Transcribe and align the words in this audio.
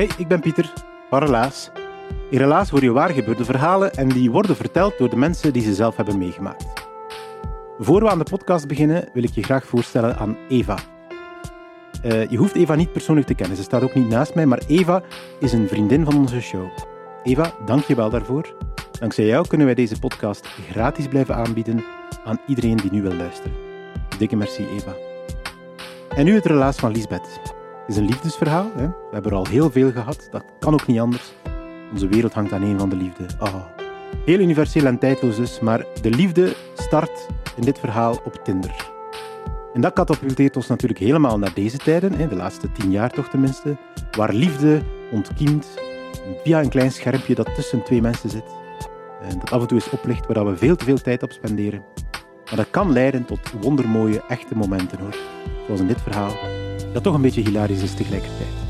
Hey, 0.00 0.10
ik 0.18 0.28
ben 0.28 0.40
Pieter, 0.40 0.72
van 1.10 1.18
Relaas. 1.18 1.70
In 2.30 2.38
Relaas 2.38 2.70
hoor 2.70 2.82
je 2.82 2.90
waargebeurde 2.90 3.44
verhalen 3.44 3.92
en 3.92 4.08
die 4.08 4.30
worden 4.30 4.56
verteld 4.56 4.98
door 4.98 5.10
de 5.10 5.16
mensen 5.16 5.52
die 5.52 5.62
ze 5.62 5.74
zelf 5.74 5.96
hebben 5.96 6.18
meegemaakt. 6.18 6.64
Voor 7.78 8.00
we 8.00 8.10
aan 8.10 8.18
de 8.18 8.24
podcast 8.24 8.68
beginnen, 8.68 9.08
wil 9.12 9.22
ik 9.22 9.30
je 9.30 9.42
graag 9.42 9.66
voorstellen 9.66 10.16
aan 10.16 10.36
Eva. 10.48 10.78
Uh, 12.04 12.30
je 12.30 12.36
hoeft 12.36 12.54
Eva 12.54 12.74
niet 12.74 12.92
persoonlijk 12.92 13.26
te 13.26 13.34
kennen, 13.34 13.56
ze 13.56 13.62
staat 13.62 13.82
ook 13.82 13.94
niet 13.94 14.08
naast 14.08 14.34
mij, 14.34 14.46
maar 14.46 14.62
Eva 14.66 15.02
is 15.40 15.52
een 15.52 15.68
vriendin 15.68 16.04
van 16.04 16.16
onze 16.16 16.40
show. 16.40 16.68
Eva, 17.22 17.52
dank 17.64 17.84
je 17.84 17.94
wel 17.94 18.10
daarvoor. 18.10 18.54
Dankzij 18.98 19.24
jou 19.24 19.46
kunnen 19.46 19.66
wij 19.66 19.74
deze 19.74 19.98
podcast 19.98 20.46
gratis 20.46 21.08
blijven 21.08 21.34
aanbieden 21.34 21.84
aan 22.24 22.40
iedereen 22.46 22.76
die 22.76 22.92
nu 22.92 23.02
wil 23.02 23.14
luisteren. 23.14 23.56
Dikke 24.18 24.36
merci, 24.36 24.66
Eva. 24.76 24.94
En 26.14 26.24
nu 26.24 26.34
het 26.34 26.46
relaas 26.46 26.76
van 26.76 26.92
Lisbeth 26.92 27.58
is 27.90 27.96
een 27.96 28.04
liefdesverhaal. 28.04 28.70
Hè. 28.76 28.86
We 28.86 29.08
hebben 29.10 29.30
er 29.30 29.36
al 29.36 29.46
heel 29.46 29.70
veel 29.70 29.92
gehad. 29.92 30.28
Dat 30.30 30.44
kan 30.58 30.72
ook 30.72 30.86
niet 30.86 31.00
anders. 31.00 31.32
Onze 31.92 32.08
wereld 32.08 32.32
hangt 32.32 32.52
aan 32.52 32.62
één 32.62 32.78
van 32.78 32.88
de 32.88 32.96
liefde. 32.96 33.26
Oh. 33.38 33.54
Heel 34.24 34.38
universeel 34.38 34.86
en 34.86 34.98
tijdloos 34.98 35.36
dus, 35.36 35.60
maar 35.60 35.84
de 36.02 36.10
liefde 36.10 36.56
start 36.74 37.26
in 37.56 37.62
dit 37.62 37.78
verhaal 37.78 38.20
op 38.24 38.44
Tinder. 38.44 38.88
En 39.74 39.80
dat 39.80 39.92
katapulteert 39.92 40.56
ons 40.56 40.66
natuurlijk 40.66 41.00
helemaal 41.00 41.38
naar 41.38 41.54
deze 41.54 41.76
tijden, 41.76 42.12
hè, 42.12 42.28
de 42.28 42.36
laatste 42.36 42.72
tien 42.72 42.90
jaar 42.90 43.10
toch 43.10 43.28
tenminste, 43.28 43.76
waar 44.16 44.32
liefde 44.32 44.82
ontkiemt 45.12 45.68
via 46.44 46.60
een 46.60 46.68
klein 46.68 46.92
schermpje 46.92 47.34
dat 47.34 47.54
tussen 47.54 47.82
twee 47.82 48.00
mensen 48.00 48.30
zit. 48.30 48.44
En 49.22 49.38
dat 49.38 49.50
af 49.50 49.60
en 49.60 49.66
toe 49.66 49.78
is 49.78 49.90
oplicht, 49.90 50.26
waar 50.26 50.46
we 50.46 50.56
veel 50.56 50.76
te 50.76 50.84
veel 50.84 51.00
tijd 51.00 51.22
op 51.22 51.32
spenderen. 51.32 51.84
Maar 52.44 52.56
dat 52.56 52.70
kan 52.70 52.92
leiden 52.92 53.24
tot 53.24 53.52
wondermooie, 53.60 54.22
echte 54.28 54.56
momenten 54.56 54.98
hoor. 54.98 55.16
Zoals 55.66 55.80
in 55.80 55.86
dit 55.86 56.00
verhaal 56.00 56.32
dat 56.92 57.02
toch 57.02 57.14
een 57.14 57.22
beetje 57.22 57.42
hilarisch 57.42 57.82
is 57.82 57.94
tegelijkertijd. 57.94 58.69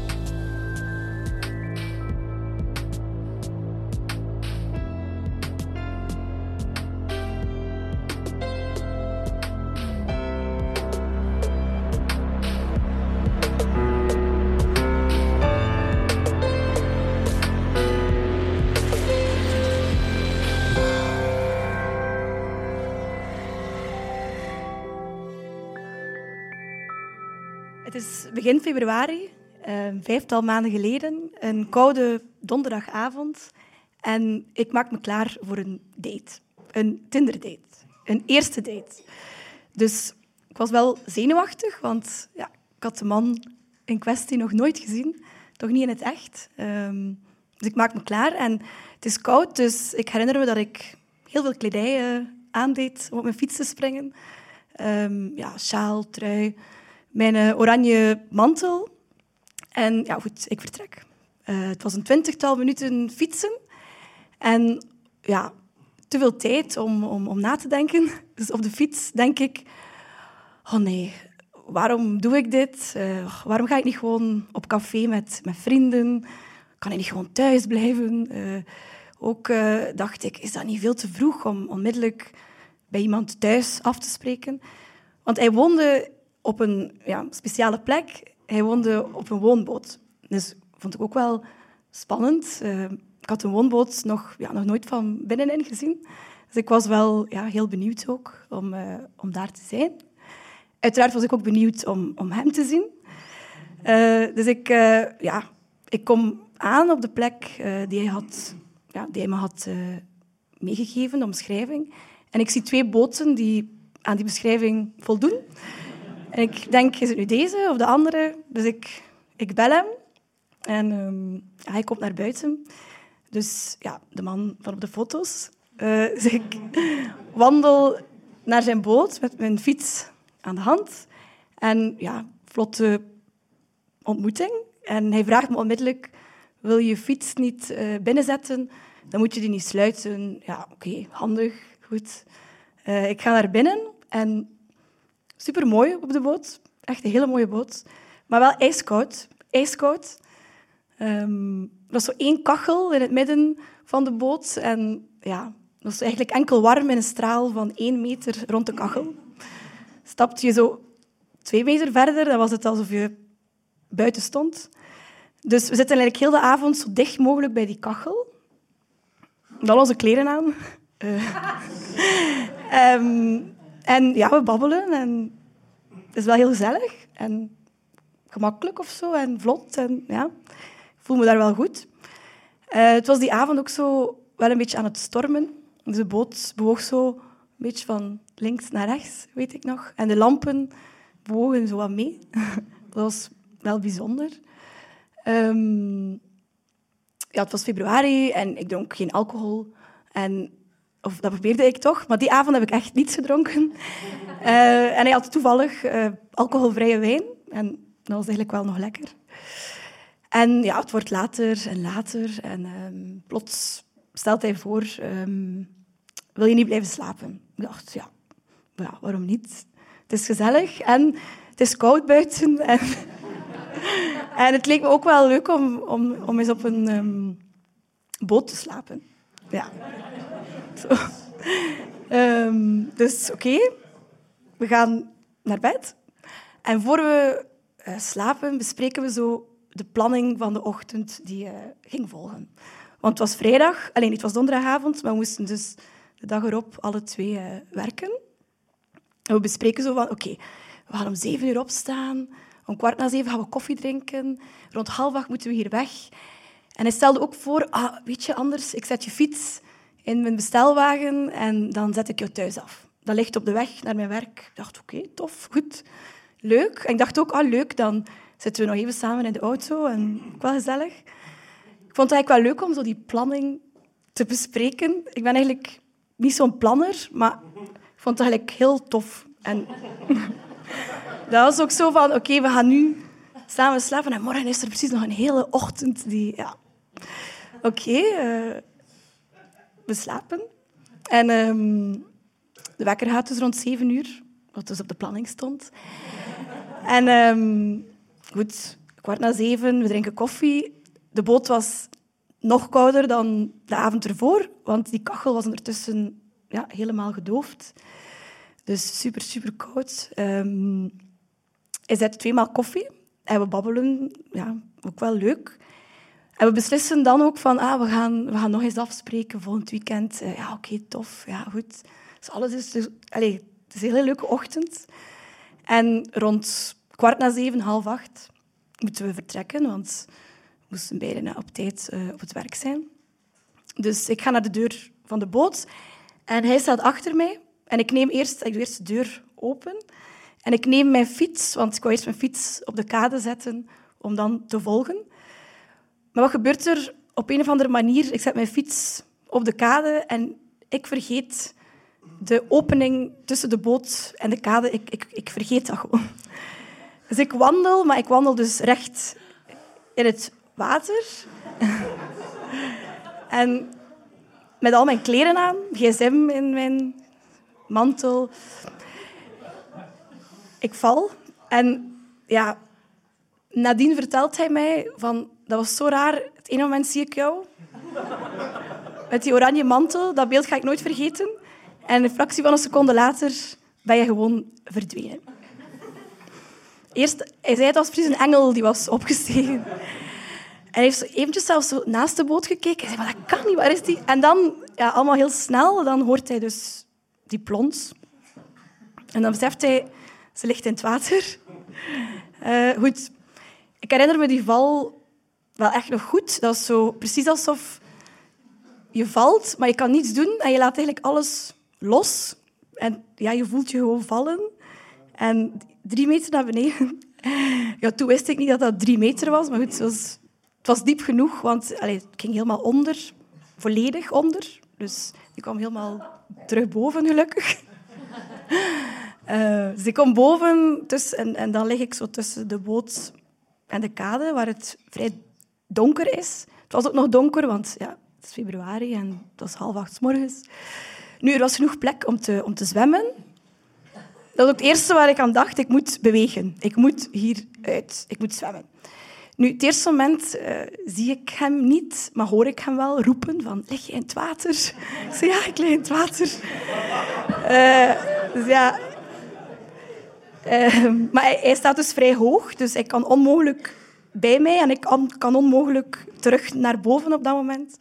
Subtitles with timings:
[28.35, 29.31] Begin februari,
[29.63, 33.51] een vijftal maanden geleden, een koude donderdagavond.
[34.01, 36.39] En ik maak me klaar voor een date.
[36.71, 37.59] Een Tinder-date.
[38.05, 39.03] Een eerste date.
[39.73, 40.15] Dus
[40.49, 43.45] ik was wel zenuwachtig, want ja, ik had de man
[43.85, 45.25] in kwestie nog nooit gezien.
[45.57, 46.49] Toch niet in het echt.
[46.57, 47.21] Um,
[47.57, 48.53] dus ik maak me klaar en
[48.95, 50.95] het is koud, dus ik herinner me dat ik
[51.29, 54.13] heel veel kledij aandeed om op mijn fiets te springen.
[54.81, 56.55] Um, ja, sjaal, trui,
[57.11, 58.89] mijn uh, oranje mantel.
[59.71, 61.03] En ja, goed, ik vertrek.
[61.47, 63.59] Uh, het was een twintigtal minuten fietsen.
[64.39, 64.87] En
[65.21, 65.53] ja,
[66.09, 68.09] te veel tijd om, om, om na te denken.
[68.35, 69.63] Dus op de fiets denk ik...
[70.73, 71.13] Oh nee,
[71.67, 72.95] waarom doe ik dit?
[72.97, 76.25] Uh, waarom ga ik niet gewoon op café met, met vrienden?
[76.79, 78.29] Kan ik niet gewoon thuis blijven?
[79.19, 79.53] ook
[79.95, 82.31] dacht ik, is dat niet veel te vroeg om onmiddellijk
[82.89, 84.61] bij iemand thuis af te spreken?
[85.23, 86.11] Want hij woonde
[86.51, 88.23] op een ja, speciale plek.
[88.47, 89.99] Hij woonde op een woonboot.
[90.29, 91.45] Dus vond ik ook wel
[91.91, 92.61] spannend.
[92.63, 92.83] Uh,
[93.21, 96.07] ik had een woonboot nog, ja, nog nooit van binnenin gezien.
[96.47, 99.93] Dus ik was wel ja, heel benieuwd ook om, uh, om daar te zijn.
[100.81, 102.85] Uiteraard was ik ook benieuwd om, om hem te zien.
[103.85, 104.69] Uh, dus ik,
[105.21, 105.43] ja,
[105.89, 108.55] ik kom aan op de plek die, hij had,
[108.89, 109.69] ja, die hij me had
[110.59, 111.95] meegegeven, de omschrijving.
[112.31, 115.39] En ik zie twee boten die aan die beschrijving voldoen.
[116.31, 118.37] En ik denk, is het nu deze of de andere?
[118.49, 119.03] Dus ik,
[119.37, 119.87] ik bel hem
[120.61, 122.67] en um, hij komt naar buiten.
[123.31, 125.51] Dus ja, de man van op de foto's.
[126.15, 126.57] Dus ik
[127.33, 127.99] wandel
[128.45, 130.11] naar zijn boot met mijn fiets
[130.41, 131.07] aan de hand.
[131.59, 133.01] En ja, vlotte
[134.03, 134.53] ontmoeting.
[134.83, 136.11] En hij vraagt me onmiddellijk,
[136.61, 138.71] wil je fiets niet uh, binnenzetten?
[139.09, 140.43] Dan moet je die niet sluiten.
[140.47, 142.25] Ja, oké, handig, goed.
[142.89, 144.60] Uh, ik ga naar binnen en
[145.43, 146.61] Super mooi op de boot.
[146.81, 147.85] Echt een hele mooie boot.
[148.27, 149.29] Maar wel ijskoud.
[149.51, 150.19] Ijskoud.
[150.99, 154.57] Um, er was zo één kachel in het midden van de boot.
[154.57, 155.45] En ja,
[155.75, 159.15] het was eigenlijk enkel warm in een straal van één meter rond de kachel.
[160.03, 160.85] Stapte je zo
[161.43, 163.17] twee meter verder, dan was het alsof je
[163.89, 164.69] buiten stond.
[165.41, 168.27] Dus we zitten eigenlijk heel de avond zo dicht mogelijk bij die kachel.
[169.67, 170.55] Al onze kleren aan.
[170.99, 175.39] Uh, um, En ja, we babbelen en
[176.07, 177.57] het is wel heel gezellig en
[178.29, 179.77] gemakkelijk of zo en vlot.
[179.77, 181.89] En ja, ik voel me daar wel goed.
[182.75, 185.51] Uh, het was die avond ook zo wel een beetje aan het stormen.
[185.85, 187.17] Dus de boot bewoog zo een
[187.57, 189.93] beetje van links naar rechts, weet ik nog.
[189.97, 190.71] En de lampen
[191.23, 192.19] wogen zo wat mee.
[192.91, 193.29] dat was
[193.61, 194.41] wel bijzonder.
[195.23, 196.11] Ehm,
[197.31, 199.73] ja, het was februari en ik dronk geen alcohol.
[200.13, 200.53] En,
[201.03, 203.73] of dat probeerde ik toch, maar die avond heb ik echt niets gedronken.
[204.43, 207.23] Uh, en hij had toevallig uh, alcoholvrije wijn.
[207.49, 207.67] En
[208.03, 209.15] dat was eigenlijk wel nog lekker.
[210.29, 212.39] En ja, het wordt later en later.
[212.43, 215.69] En um, plots stelt hij voor, um,
[216.33, 217.41] wil je niet blijven slapen?
[217.57, 218.11] Ik dacht, ja,
[218.75, 219.67] ja, waarom niet?
[220.03, 221.15] Het is gezellig en
[221.51, 222.59] het is koud buiten.
[222.69, 222.81] En,
[224.37, 227.39] en het leek me ook wel leuk om, om, om eens op een um,
[228.19, 229.03] boot te slapen.
[229.51, 229.71] Ja.
[232.13, 233.71] Um, dus oké,
[234.57, 235.11] we gaan
[235.43, 235.97] naar bed.
[236.63, 237.45] En voor we
[237.89, 241.51] uh, slapen bespreken we zo de planning van de ochtend die uh,
[241.81, 242.51] ging volgen.
[243.01, 245.75] Want het was vrijdag, alleen het was donderdagavond, maar we moesten dus
[246.15, 248.19] de dag erop alle twee uh, werken.
[249.23, 250.37] En we bespreken zo van, oké,
[250.87, 252.29] we gaan om zeven uur opstaan,
[252.67, 255.91] om kwart na zeven gaan we koffie drinken, rond half acht moeten we hier weg.
[256.81, 259.61] En hij stelde ook voor, ah, weet je, anders, ik zet je fiets
[260.03, 262.87] in mijn bestelwagen en dan zet ik jou thuis af.
[263.03, 264.39] Dat ligt op de weg naar mijn werk.
[264.39, 265.83] Ik dacht, oké, tof, goed,
[266.39, 266.79] leuk.
[266.79, 268.07] En ik dacht ook, ah, leuk, dan
[268.37, 270.93] zitten we nog even samen in de auto en wel gezellig.
[271.87, 273.61] Ik vond het eigenlijk wel leuk om zo die planning
[274.13, 274.95] te bespreken.
[275.13, 275.81] Ik ben eigenlijk
[276.17, 277.39] niet zo'n planner, maar
[277.95, 279.27] ik vond het eigenlijk heel tof.
[279.43, 279.67] En
[281.31, 282.97] dat was ook zo van, oké, we gaan nu
[283.47, 286.37] samen slapen en morgen is er precies nog een hele ochtend die...
[286.37, 286.57] Ja.
[287.63, 288.57] Oké, uh,
[289.87, 290.41] we slapen.
[291.03, 291.93] En um,
[292.77, 294.23] de wekker gaat dus rond zeven uur,
[294.53, 295.71] wat dus op de planning stond.
[296.85, 297.87] En um,
[298.33, 300.81] goed, kwart na zeven, we drinken koffie.
[301.11, 301.89] De boot was
[302.41, 307.73] nog kouder dan de avond ervoor, want die kachel was ondertussen ja, helemaal gedoofd.
[308.65, 310.11] Dus super, super koud.
[310.15, 310.91] Um,
[311.85, 312.89] hij zet tweemaal koffie
[313.25, 314.11] en we babbelen.
[314.33, 315.59] Ja, ook wel leuk.
[316.41, 319.71] En we beslissen dan ook van, ah, we, gaan, we gaan nog eens afspreken volgend
[319.71, 320.23] weekend.
[320.23, 321.25] Uh, ja, oké, tof.
[321.27, 321.81] Ja, goed.
[322.19, 322.71] Dus alles is...
[322.71, 324.87] Dus, allez, het is een hele leuke ochtend.
[325.65, 328.29] En rond kwart na zeven, half acht,
[328.79, 330.13] moeten we vertrekken, want we
[330.69, 332.89] moesten beiden op tijd uh, op het werk zijn.
[333.75, 335.67] Dus ik ga naar de deur van de boot
[336.25, 337.41] en hij staat achter mij.
[337.65, 339.85] En ik neem eerst, ik doe eerst de deur open
[340.43, 343.69] en ik neem mijn fiets, want ik wou eerst mijn fiets op de kade zetten
[343.99, 345.09] om dan te volgen.
[346.13, 348.13] Maar wat gebeurt er op een of andere manier?
[348.13, 350.37] Ik zet mijn fiets op de kade en
[350.69, 351.55] ik vergeet
[352.19, 354.71] de opening tussen de boot en de kade.
[354.71, 356.09] Ik, ik, ik vergeet dat gewoon.
[357.09, 359.17] Dus ik wandel, maar ik wandel dus recht
[359.95, 361.05] in het water.
[363.29, 363.73] en
[364.61, 366.95] met al mijn kleren aan, gsm in mijn
[367.67, 368.31] mantel.
[370.59, 371.11] Ik val.
[371.49, 371.97] En
[372.27, 372.59] ja,
[373.51, 375.31] nadien vertelt hij mij van...
[375.51, 376.15] Dat was zo raar.
[376.35, 377.45] Het ene moment zie ik jou.
[379.11, 380.15] Met die oranje mantel.
[380.15, 381.29] Dat beeld ga ik nooit vergeten.
[381.87, 383.33] En een fractie van een seconde later
[383.83, 385.21] ben je gewoon verdwenen.
[386.93, 389.65] Eerst, hij zei het was precies een engel die was opgestegen.
[389.65, 392.87] En hij heeft eventjes zelfs naast de boot gekeken.
[392.87, 393.99] Hij zei, dat kan niet, waar is die?
[394.07, 396.85] En dan, ja, allemaal heel snel, dan hoort hij dus
[397.27, 397.93] die plons.
[399.13, 399.87] En dan beseft hij,
[400.33, 401.39] ze ligt in het water.
[402.47, 403.11] Uh, goed,
[403.79, 405.00] ik herinner me die val
[405.61, 406.41] wel echt nog goed.
[406.41, 407.81] Dat is zo precies alsof
[408.91, 412.37] je valt, maar je kan niets doen en je laat eigenlijk alles los.
[412.75, 414.41] En ja, je voelt je gewoon vallen.
[415.15, 416.99] En drie meter naar beneden.
[417.81, 420.19] Ja, toen wist ik niet dat dat drie meter was, maar goed, het was,
[420.59, 423.13] het was diep genoeg, want allee, het ging helemaal onder,
[423.57, 424.61] volledig onder.
[424.77, 427.61] Dus ik kwam helemaal terug boven, gelukkig.
[429.29, 433.13] Uh, dus ik kom boven dus, en, en dan lig ik zo tussen de boot
[433.67, 435.19] en de kade, waar het vrij
[435.73, 436.45] donker is.
[436.63, 439.95] Het was ook nog donker, want ja, het is februari en het was half acht
[439.95, 440.41] s morgens.
[441.19, 443.05] Nu, er was genoeg plek om te, om te zwemmen.
[444.35, 445.59] Dat is ook het eerste waar ik aan dacht.
[445.59, 446.57] Ik moet bewegen.
[446.61, 448.05] Ik moet hieruit.
[448.09, 448.65] Ik moet zwemmen.
[449.37, 453.43] Nu, het eerste moment uh, zie ik hem niet, maar hoor ik hem wel roepen
[453.43, 454.51] van, lig je in het water?
[454.51, 456.31] Ik zeg, ja, ik lig in het water.
[457.51, 457.93] Uh,
[458.35, 458.79] dus ja...
[460.47, 463.77] Uh, maar hij, hij, staat dus vrij hoog, dus hij kan onmogelijk
[464.13, 464.81] bij mij en ik
[465.19, 467.79] kan, onmogelijk terug naar boven op dat moment.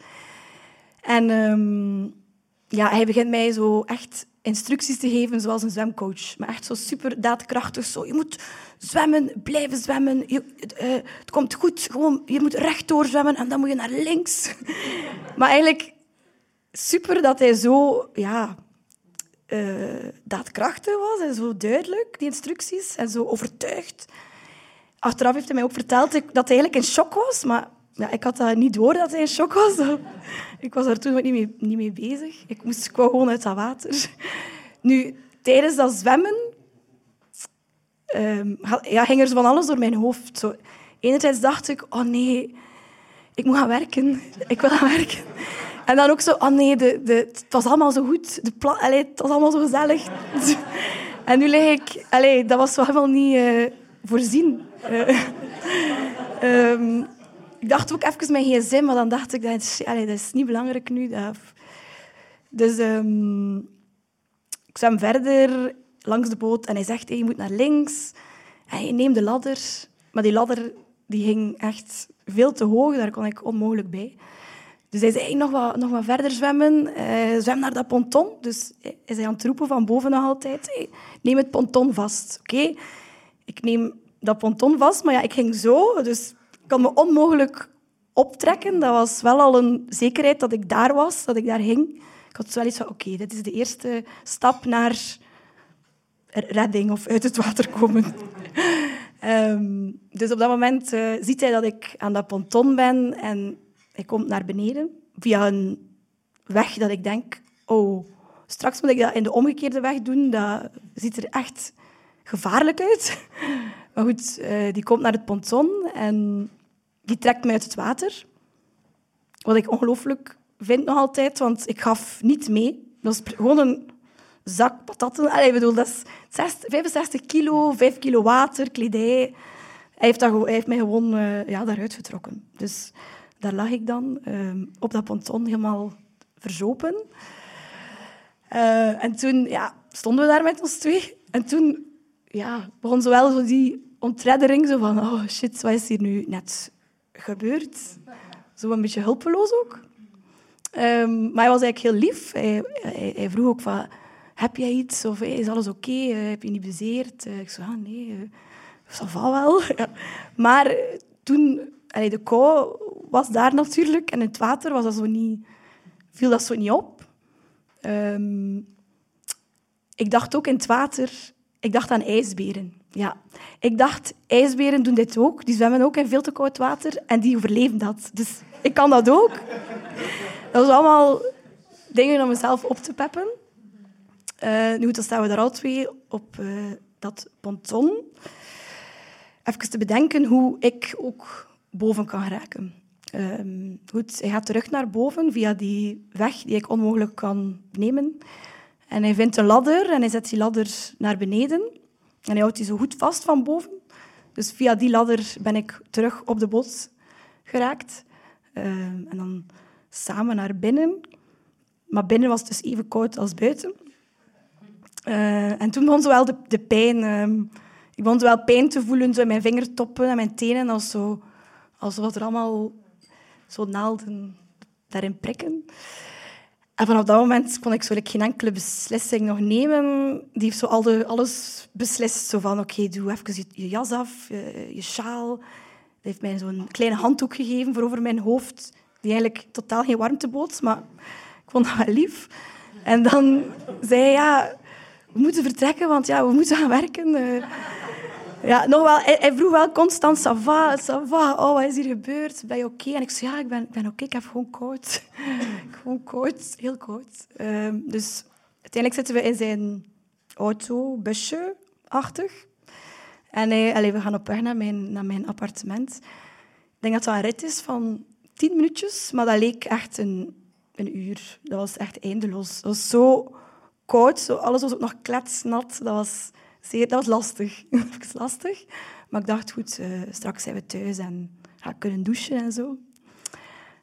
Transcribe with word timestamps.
En 1.01 1.29
um, 1.29 2.13
ja, 2.67 2.89
hij 2.89 3.05
begint 3.05 3.29
mij 3.29 3.51
zo 3.51 3.81
echt 3.81 4.27
instructies 4.41 4.99
te 4.99 5.09
geven 5.09 5.41
zoals 5.41 5.63
een 5.63 5.69
zwemcoach. 5.69 6.37
Maar 6.37 6.49
echt 6.49 6.65
zo 6.65 6.73
super 6.73 7.21
daadkrachtig. 7.21 7.85
Zo, 7.85 8.05
je 8.05 8.13
moet 8.13 8.39
zwemmen, 8.77 9.31
blijven 9.43 9.77
zwemmen. 9.77 10.23
Je, 10.25 10.43
het 11.19 11.31
komt 11.31 11.53
goed. 11.53 11.87
Gewoon, 11.91 12.21
je 12.25 12.41
moet 12.41 12.53
rechtdoor 12.53 13.05
zwemmen 13.05 13.35
en 13.35 13.47
dan 13.47 13.59
moet 13.59 13.69
je 13.69 13.75
naar 13.75 13.89
links. 13.89 14.53
maar 15.37 15.49
eigenlijk 15.49 15.93
super 16.71 17.21
dat 17.21 17.39
hij 17.39 17.53
zo 17.53 18.09
ja, 18.13 18.55
daadkrachtig 20.23 20.97
was 20.97 21.27
en 21.27 21.33
zo 21.33 21.57
duidelijk, 21.57 22.19
die 22.19 22.27
instructies, 22.27 22.95
en 22.95 23.09
zo 23.09 23.25
overtuigd. 23.25 24.05
Achteraf 24.99 25.33
heeft 25.33 25.45
hij 25.45 25.55
mij 25.55 25.63
ook 25.63 25.71
verteld 25.71 26.11
dat 26.11 26.47
hij 26.47 26.57
eigenlijk 26.57 26.75
in 26.75 26.83
shock 26.83 27.13
was, 27.13 27.43
maar 27.43 27.67
ja, 27.93 28.09
ik 28.09 28.23
had 28.23 28.37
dat 28.37 28.55
niet 28.55 28.73
door 28.73 28.93
dat 28.93 29.11
hij 29.11 29.19
in 29.19 29.27
shock 29.27 29.53
was. 29.53 29.73
ik 30.59 30.73
was 30.73 30.85
daar 30.85 30.97
toen 30.97 31.13
niet 31.13 31.23
mee, 31.23 31.55
niet 31.57 31.77
mee 31.77 31.91
bezig. 31.91 32.43
Ik 32.47 32.63
moest 32.63 32.89
gewoon 32.93 33.29
uit 33.29 33.43
dat 33.43 33.55
water. 33.55 34.05
Nu, 34.81 35.15
tijdens 35.41 35.75
dat 35.75 35.91
zwemmen 35.91 36.35
um, 38.15 38.59
ja, 38.81 39.05
ging 39.05 39.21
er 39.21 39.27
van 39.27 39.45
alles 39.45 39.65
door 39.65 39.77
mijn 39.77 39.93
hoofd. 39.93 40.39
Zo, 40.39 40.55
enerzijds 40.99 41.39
dacht 41.39 41.67
ik, 41.67 41.85
oh 41.89 42.01
nee, 42.03 42.55
ik 43.35 43.45
moet 43.45 43.57
gaan 43.57 43.67
werken. 43.67 44.21
Ik 44.47 44.61
wil 44.61 44.69
gaan 44.69 44.89
werken. 44.89 45.23
En 45.85 45.95
dan 45.95 46.09
ook 46.09 46.21
zo, 46.21 46.31
oh 46.31 46.49
nee, 46.49 46.75
de, 46.75 47.01
de, 47.03 47.13
het 47.13 47.45
was 47.49 47.65
allemaal 47.65 47.91
zo 47.91 48.05
goed. 48.05 48.43
De 48.43 48.67
allee, 48.67 48.97
het 48.97 49.19
was 49.19 49.31
allemaal 49.31 49.51
zo 49.51 49.59
gezellig. 49.59 50.07
en 51.25 51.39
nu 51.39 51.47
lig 51.47 51.79
ik... 51.79 52.05
Allee, 52.09 52.45
dat 52.45 52.57
was 52.57 52.87
wel 52.87 53.05
niet 53.05 53.35
uh, 53.35 53.65
voorzien. 54.03 54.68
Uh, 54.83 56.71
um, 56.71 57.07
ik 57.59 57.69
dacht 57.69 57.93
ook 57.93 58.03
even 58.03 58.31
mijn 58.31 58.45
gsm, 58.45 58.83
maar 58.83 58.95
dan 58.95 59.09
dacht 59.09 59.33
ik, 59.33 59.41
dat 59.41 59.61
is, 59.61 59.81
dat 59.85 60.07
is 60.07 60.31
niet 60.31 60.45
belangrijk 60.45 60.89
nu. 60.89 61.11
Dus 62.49 62.77
um, 62.77 63.57
ik 64.65 64.77
zwem 64.77 64.99
verder 64.99 65.75
langs 65.99 66.29
de 66.29 66.35
boot 66.35 66.65
en 66.65 66.75
hij 66.75 66.83
zegt, 66.83 67.09
hey, 67.09 67.17
je 67.17 67.23
moet 67.23 67.37
naar 67.37 67.49
links. 67.49 68.11
Hij 68.65 68.91
neemt 68.91 69.15
de 69.15 69.23
ladder. 69.23 69.59
Maar 70.11 70.23
die 70.23 70.33
ladder 70.33 70.73
die 71.05 71.25
ging 71.25 71.57
echt 71.57 72.07
veel 72.25 72.51
te 72.51 72.63
hoog, 72.63 72.95
daar 72.95 73.11
kon 73.11 73.25
ik 73.25 73.45
onmogelijk 73.45 73.89
bij. 73.89 74.15
Dus 74.89 75.01
hij 75.01 75.11
zei, 75.11 75.35
nog 75.35 75.51
wat, 75.51 75.75
nog 75.75 75.89
wat 75.89 76.03
verder 76.03 76.31
zwemmen. 76.31 76.89
Uh, 76.97 77.39
zwem 77.39 77.59
naar 77.59 77.73
dat 77.73 77.87
ponton. 77.87 78.27
Dus 78.41 78.71
hij 78.81 78.95
zei 79.05 79.23
aan 79.23 79.33
het 79.33 79.45
roepen 79.45 79.67
van 79.67 79.85
boven 79.85 80.11
nog 80.11 80.23
altijd. 80.23 80.89
Neem 81.21 81.37
het 81.37 81.49
ponton 81.49 81.93
vast, 81.93 82.37
oké? 82.39 82.73
Ik 83.45 83.61
neem 83.61 83.93
dat 84.19 84.37
ponton 84.37 84.77
vast, 84.77 85.03
maar 85.03 85.13
ja, 85.13 85.21
ik 85.21 85.33
ging 85.33 85.55
zo. 85.55 86.01
Dus 86.01 86.33
kon 86.67 86.81
me 86.81 86.93
onmogelijk 86.93 87.69
optrekken. 88.13 88.79
Dat 88.79 88.91
was 88.91 89.21
wel 89.21 89.41
al 89.41 89.57
een 89.57 89.85
zekerheid 89.89 90.39
dat 90.39 90.53
ik 90.53 90.69
daar 90.69 90.93
was, 90.93 91.25
dat 91.25 91.35
ik 91.35 91.45
daar 91.45 91.59
hing. 91.59 92.03
Ik 92.29 92.35
had 92.35 92.53
wel 92.53 92.65
iets 92.65 92.77
van, 92.77 92.89
oké, 92.89 93.15
dit 93.15 93.33
is 93.33 93.43
de 93.43 93.51
eerste 93.51 94.03
stap 94.23 94.65
naar 94.65 95.17
redding 96.31 96.91
of 96.91 97.07
uit 97.07 97.23
het 97.23 97.37
water 97.37 97.69
komen. 97.69 98.05
um, 99.23 99.99
dus 100.19 100.31
op 100.31 100.37
dat 100.37 100.49
moment 100.49 100.93
uh, 100.93 101.11
ziet 101.21 101.41
hij 101.41 101.51
dat 101.51 101.63
ik 101.63 101.95
aan 101.97 102.13
dat 102.13 102.27
ponton 102.27 102.75
ben 102.75 103.13
en 103.13 103.57
hij 103.91 104.03
komt 104.03 104.27
naar 104.27 104.45
beneden 104.45 104.89
via 105.19 105.47
een 105.47 105.89
weg 106.45 106.73
dat 106.73 106.89
ik 106.89 107.03
denk, 107.03 107.41
oh, 107.65 108.05
straks 108.45 108.81
moet 108.81 108.91
ik 108.91 108.99
dat 108.99 109.13
in 109.13 109.23
de 109.23 109.31
omgekeerde 109.31 109.79
weg 109.79 110.01
doen. 110.01 110.29
Dat 110.29 110.69
ziet 110.93 111.17
er 111.17 111.25
echt 111.29 111.73
gevaarlijk 112.23 112.81
uit. 112.81 113.27
Maar 113.99 114.07
goed, 114.07 114.39
uh, 114.41 114.73
die 114.73 114.83
komt 114.83 115.01
naar 115.01 115.11
het 115.11 115.25
ponton 115.25 115.89
en 115.93 116.49
die 117.01 117.17
trekt 117.17 117.43
mij 117.43 117.53
uit 117.53 117.63
het 117.63 117.75
water. 117.75 118.25
Wat 119.41 119.55
ik 119.55 119.71
ongelooflijk 119.71 120.37
vind 120.59 120.85
nog 120.85 120.97
altijd, 120.97 121.39
want 121.39 121.69
ik 121.69 121.81
gaf 121.81 122.21
niet 122.23 122.49
mee. 122.49 122.93
Dat 123.01 123.13
is 123.13 123.21
gewoon 123.35 123.57
een 123.57 123.89
zak 124.43 124.85
patatten. 124.85 125.29
Allee, 125.29 125.47
ik 125.47 125.53
bedoel, 125.53 125.73
dat 125.73 125.87
is 125.87 126.01
65 126.29 127.21
kilo, 127.21 127.71
5 127.71 127.99
kilo 127.99 128.21
water, 128.21 128.71
kledij. 128.71 129.33
Hij 129.95 130.07
heeft, 130.07 130.19
dat, 130.19 130.47
heeft 130.47 130.67
mij 130.67 130.77
gewoon 130.77 131.15
uh, 131.15 131.47
ja, 131.47 131.65
daaruit 131.65 131.93
getrokken. 131.93 132.49
Dus 132.57 132.91
daar 133.39 133.53
lag 133.53 133.69
ik 133.69 133.87
dan 133.87 134.19
uh, 134.27 134.63
op 134.79 134.91
dat 134.91 135.03
ponton 135.03 135.45
helemaal 135.45 135.93
verzopen. 136.37 136.95
En 138.99 139.15
toen 139.15 139.43
ja, 139.43 139.73
stonden 139.89 140.25
we 140.25 140.31
daar 140.31 140.43
met 140.43 140.61
ons 140.61 140.77
twee. 140.77 141.17
En 141.31 141.45
toen 141.45 141.85
ja, 142.25 142.69
begon 142.79 143.01
zowel 143.01 143.31
zo 143.31 143.43
die 143.45 143.87
ontreddering, 143.99 144.67
zo 144.67 144.77
van, 144.77 144.99
oh 144.99 145.27
shit, 145.27 145.61
wat 145.61 145.71
is 145.71 145.87
hier 145.87 146.01
nu 146.01 146.25
net 146.27 146.71
gebeurd. 147.13 147.77
Zo 148.53 148.71
een 148.71 148.81
beetje 148.81 149.01
hulpeloos 149.01 149.53
ook. 149.53 149.79
Um, 150.77 151.31
maar 151.31 151.43
hij 151.43 151.53
was 151.53 151.61
eigenlijk 151.61 151.77
heel 151.77 152.09
lief. 152.09 152.31
Hij, 152.31 152.63
hij, 153.15 153.29
vroeg 153.29 153.47
ook 153.47 153.61
van, 153.61 153.87
heb 154.35 154.55
jij 154.55 154.69
iets? 154.69 155.05
Of 155.05 155.21
is 155.21 155.47
alles 155.47 155.67
oké? 155.67 155.91
Uh, 155.91 156.29
heb 156.29 156.43
je 156.43 156.49
niet 156.49 156.61
bezeerd? 156.61 157.25
Uh, 157.25 157.39
ik 157.39 157.49
zei, 157.49 157.67
ah, 157.67 157.77
nee, 157.83 158.29
dat 158.97 159.09
va 159.09 159.31
wel. 159.31 159.61
ja. 159.75 159.89
Maar 160.35 160.75
toen, 161.23 161.73
allee, 161.87 162.09
de 162.09 162.23
kou 162.23 162.77
was 163.09 163.29
daar 163.29 163.53
natuurlijk. 163.53 164.11
En 164.11 164.19
het 164.19 164.37
water 164.37 164.71
was 164.71 164.83
dat 164.83 164.93
zo 164.93 165.05
niet, 165.05 165.45
viel 166.11 166.29
dat 166.29 166.43
zo 166.43 166.55
niet 166.55 166.71
op. 166.71 167.07
Um, 167.81 168.67
ik 169.95 170.09
dacht 170.11 170.35
ook 170.35 170.47
in 170.47 170.53
het 170.53 170.65
water, 170.65 171.33
ik 171.59 171.73
dacht 171.73 171.91
aan 171.91 172.01
ijsberen. 172.01 172.78
Ja, 172.91 173.17
ik 173.59 173.77
dacht, 173.77 174.13
ijsberen 174.27 174.83
doen 174.83 174.93
dit 174.93 175.17
ook. 175.17 175.45
Die 175.45 175.55
zwemmen 175.55 175.81
ook 175.81 175.97
in 175.97 176.07
veel 176.07 176.21
te 176.21 176.31
koud 176.31 176.57
water 176.57 176.97
en 177.05 177.19
die 177.19 177.35
overleven 177.35 177.77
dat. 177.77 178.09
Dus 178.13 178.41
ik 178.61 178.73
kan 178.73 178.89
dat 178.89 179.09
ook. 179.09 179.31
Dat 180.51 180.65
was 180.65 180.75
allemaal 180.75 181.21
dingen 181.89 182.21
om 182.21 182.27
mezelf 182.27 182.63
op 182.63 182.77
te 182.77 182.93
peppen. 182.93 183.27
Uh, 184.43 184.77
nu 184.77 184.91
dan 184.91 185.03
staan 185.03 185.21
we 185.21 185.27
daar 185.27 185.37
al 185.37 185.49
twee 185.51 185.87
op 186.07 186.37
uh, 186.39 186.71
dat 186.99 187.29
ponton. 187.39 187.91
Even 189.43 189.69
te 189.69 189.77
bedenken 189.77 190.25
hoe 190.25 190.55
ik 190.59 190.95
ook 190.97 191.47
boven 191.69 192.05
kan 192.05 192.21
geraken. 192.21 192.73
Uh, 193.15 193.79
goed, 193.91 194.21
hij 194.21 194.29
gaat 194.29 194.45
terug 194.45 194.71
naar 194.71 194.89
boven 194.89 195.31
via 195.31 195.53
die 195.53 196.07
weg 196.11 196.35
die 196.35 196.55
ik 196.55 196.69
onmogelijk 196.69 197.15
kan 197.15 197.61
nemen. 197.71 198.17
En 198.87 199.03
hij 199.03 199.13
vindt 199.13 199.37
een 199.37 199.45
ladder 199.45 199.89
en 199.89 199.99
hij 199.99 200.09
zet 200.09 200.29
die 200.29 200.37
ladder 200.37 200.93
naar 200.97 201.17
beneden. 201.17 201.78
En 202.23 202.31
hij 202.31 202.39
houdt 202.39 202.55
die 202.55 202.65
zo 202.65 202.77
goed 202.77 202.95
vast 202.97 203.23
van 203.23 203.43
boven. 203.43 203.71
Dus 204.33 204.51
via 204.51 204.75
die 204.75 204.89
ladder 204.89 205.35
ben 205.41 205.55
ik 205.55 205.81
terug 205.89 206.23
op 206.25 206.39
de 206.39 206.47
boot 206.47 206.89
geraakt. 207.43 208.05
Uh, 208.53 208.65
en 208.65 209.15
dan 209.15 209.45
samen 209.89 210.35
naar 210.35 210.55
binnen. 210.55 210.99
Maar 211.87 212.05
binnen 212.05 212.29
was 212.29 212.39
het 212.39 212.49
dus 212.49 212.63
even 212.63 212.87
koud 212.87 213.17
als 213.17 213.33
buiten. 213.33 213.73
Uh, 215.07 215.61
en 215.61 215.71
toen 215.71 215.85
begon 215.85 216.25
de, 216.25 216.35
de 216.47 216.59
pijn. 216.59 216.97
Uh, 216.97 217.43
ik 217.95 218.03
begon 218.03 218.19
wel 218.19 218.43
pijn 218.43 218.69
te 218.69 218.81
voelen 218.81 219.13
zo 219.13 219.21
in 219.21 219.27
mijn 219.27 219.41
vingertoppen 219.41 220.09
en 220.09 220.15
mijn 220.15 220.35
tenen. 220.35 220.69
Als 220.69 220.89
zo, 220.89 221.21
alsof 221.77 222.15
er 222.15 222.21
allemaal 222.21 222.71
zo 223.47 223.65
naalden 223.65 224.37
daarin 224.87 225.19
prikken. 225.19 225.65
En 226.79 226.85
vanaf 226.85 227.03
dat 227.03 227.17
moment 227.17 227.59
kon 227.59 227.73
ik 227.73 227.83
zo 227.83 227.95
geen 228.03 228.21
enkele 228.21 228.51
beslissing 228.51 229.21
nog 229.21 229.39
nemen. 229.39 230.21
Die 230.33 230.43
heeft 230.43 230.57
zo 230.57 230.65
al 230.65 230.81
de, 230.81 231.05
alles 231.07 231.67
beslist. 231.71 232.27
Zo 232.27 232.39
van, 232.39 232.59
oké, 232.59 232.87
doe 232.87 233.11
even 233.11 233.45
je, 233.51 233.67
jas 233.67 233.91
af, 233.91 234.09
je, 234.29 234.69
je 234.73 234.81
sjaal. 234.81 235.37
Hij 235.37 236.11
heeft 236.11 236.21
mij 236.21 236.37
zo'n 236.37 236.67
kleine 236.71 236.95
handdoek 236.95 237.35
gegeven 237.35 237.73
voor 237.73 237.83
over 237.83 238.01
mijn 238.01 238.19
hoofd. 238.19 238.73
Die 239.01 239.11
eigenlijk 239.11 239.45
totaal 239.51 239.83
geen 239.83 239.97
warmte 239.97 240.27
bood, 240.27 240.61
maar 240.61 240.77
ik 241.45 241.51
vond 241.51 241.65
dat 241.65 241.85
wel 241.85 241.93
lief. 241.93 242.27
En 242.83 243.03
dan 243.03 243.43
zei 243.81 244.01
hij, 244.01 244.11
ja, 244.11 244.55
we 245.13 245.19
moeten 245.19 245.43
vertrekken, 245.43 245.87
want 245.87 246.07
ja, 246.07 246.27
we 246.27 246.33
moeten 246.33 246.57
gaan 246.57 246.69
werken. 246.69 247.07
Uh, 247.07 247.43
ja, 248.43 248.67
nog 248.67 248.83
wel, 248.83 248.99
hij, 248.99 249.33
vroeg 249.35 249.51
wel 249.51 249.71
constant, 249.71 250.19
va, 250.19 250.77
va, 251.05 251.33
oh, 251.33 251.53
wat 251.53 251.63
is 251.63 251.75
hier 251.75 251.87
gebeurd? 251.87 252.43
Ben 252.45 252.57
je 252.57 252.65
oké? 252.65 252.91
En 252.91 253.01
ik 253.01 253.09
zei, 253.09 253.31
ja, 253.31 253.39
ik 253.39 253.47
ben, 253.47 253.67
ben 253.71 253.85
oké, 253.85 254.03
ik 254.03 254.13
heb 254.13 254.23
gewoon 254.25 254.49
koud. 254.49 255.01
Gewoon 255.71 256.03
koud, 256.03 256.53
heel 256.57 256.77
koud. 256.77 257.27
Um, 257.37 257.83
dus 257.87 258.23
uiteindelijk 258.61 258.93
zitten 258.93 259.13
we 259.13 259.21
in 259.21 259.35
zijn 259.35 259.85
auto, 260.33 260.97
busje, 260.97 261.55
achtig. 261.87 262.47
En 263.31 263.49
hij, 263.49 263.75
allez, 263.75 263.91
we 263.91 264.01
gaan 264.01 264.13
op 264.13 264.27
weg 264.27 264.41
naar 264.41 264.57
mijn, 264.57 264.91
naar 264.91 265.05
mijn 265.05 265.27
appartement. 265.27 265.99
Ik 266.79 266.79
denk 266.79 266.93
dat 266.93 267.03
dat 267.03 267.15
een 267.15 267.21
rit 267.21 267.43
is 267.43 267.59
van 267.59 268.05
tien 268.33 268.55
minuutjes, 268.55 269.11
maar 269.11 269.25
dat 269.25 269.39
leek 269.39 269.63
echt 269.63 269.97
een, 269.97 270.43
een 270.75 270.97
uur. 270.97 271.39
Dat 271.43 271.59
was 271.59 271.77
echt 271.77 271.99
eindeloos. 271.99 272.53
Dat 272.61 272.63
was 272.63 272.89
zo 272.89 273.35
koud, 273.85 274.19
zo, 274.19 274.35
alles 274.35 274.61
was 274.61 274.73
ook 274.73 274.79
nog 274.79 275.01
kletsnat. 275.01 275.79
Dat 275.83 275.93
was 275.93 276.31
zeer, 276.61 276.87
dat 276.87 276.99
was 276.99 277.07
lastig. 277.07 277.63
Even 277.69 278.09
lastig. 278.13 278.65
Maar 279.09 279.21
ik 279.21 279.27
dacht, 279.27 279.51
goed, 279.51 279.79
uh, 279.79 280.01
straks 280.11 280.43
zijn 280.43 280.55
we 280.55 280.65
thuis 280.65 280.97
en 280.97 281.39
ga 281.55 281.73
kunnen 281.73 282.03
douchen 282.03 282.37
en 282.37 282.51
zo. 282.51 282.77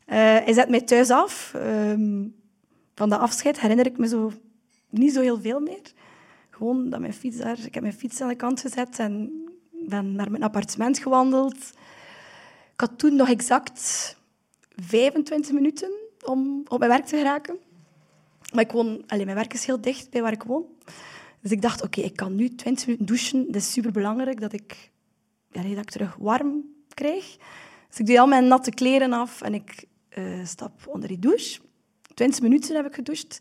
Uh, 0.06 0.14
hij 0.16 0.52
zet 0.52 0.68
mij 0.68 0.80
thuis 0.80 1.10
af. 1.10 1.52
Um, 1.56 2.34
van 2.94 3.08
de 3.08 3.16
afscheid 3.16 3.60
herinner 3.60 3.86
ik 3.86 3.98
me 3.98 4.08
zo 4.08 4.32
niet 4.90 5.12
zo 5.12 5.20
heel 5.20 5.40
veel 5.40 5.60
meer. 5.60 5.92
Gewoon 6.50 6.90
dat 6.90 7.00
mijn 7.00 7.12
fiets 7.12 7.36
daar... 7.36 7.58
Ik 7.58 7.74
heb 7.74 7.82
mijn 7.82 7.94
fiets 7.94 8.20
aan 8.20 8.28
de 8.28 8.34
kant 8.34 8.60
gezet 8.60 8.98
en 8.98 9.30
ben 9.70 10.12
naar 10.12 10.30
mijn 10.30 10.42
appartement 10.42 10.98
gewandeld. 10.98 11.56
Ik 12.72 12.80
had 12.80 12.98
toen 12.98 13.16
nog 13.16 13.28
exact 13.28 14.16
25 14.76 15.52
minuten 15.52 15.90
om 16.24 16.62
op 16.68 16.78
mijn 16.78 16.90
werk 16.90 17.06
te 17.06 17.16
geraken. 17.16 17.56
Maar 18.54 18.64
ik 18.64 18.72
woon... 18.72 19.04
Mijn 19.06 19.34
werk 19.34 19.54
is 19.54 19.66
heel 19.66 19.80
dicht 19.80 20.10
bij 20.10 20.22
waar 20.22 20.32
ik 20.32 20.42
woon. 20.42 20.64
Dus 21.40 21.50
ik 21.50 21.62
dacht, 21.62 21.82
oké, 21.82 22.00
ik 22.00 22.16
kan 22.16 22.34
nu 22.34 22.54
20 22.54 22.86
minuten 22.86 23.06
douchen. 23.06 23.46
Dat 23.46 23.56
is 23.56 23.72
superbelangrijk 23.72 24.40
dat 24.40 24.52
ik, 24.52 24.90
dat 25.50 25.64
ik 25.64 25.90
terug 25.90 26.16
warm 26.18 26.64
krijg. 26.94 27.36
Dus 27.88 27.98
ik 27.98 28.06
doe 28.06 28.20
al 28.20 28.26
mijn 28.26 28.48
natte 28.48 28.70
kleren 28.70 29.12
af 29.12 29.42
en 29.42 29.54
ik 29.54 29.84
uh, 30.18 30.44
stap 30.44 30.86
onder 30.86 31.08
die 31.08 31.18
douche. 31.18 31.60
20 32.14 32.40
minuten 32.40 32.76
heb 32.76 32.86
ik 32.86 32.94
gedoucht. 32.94 33.38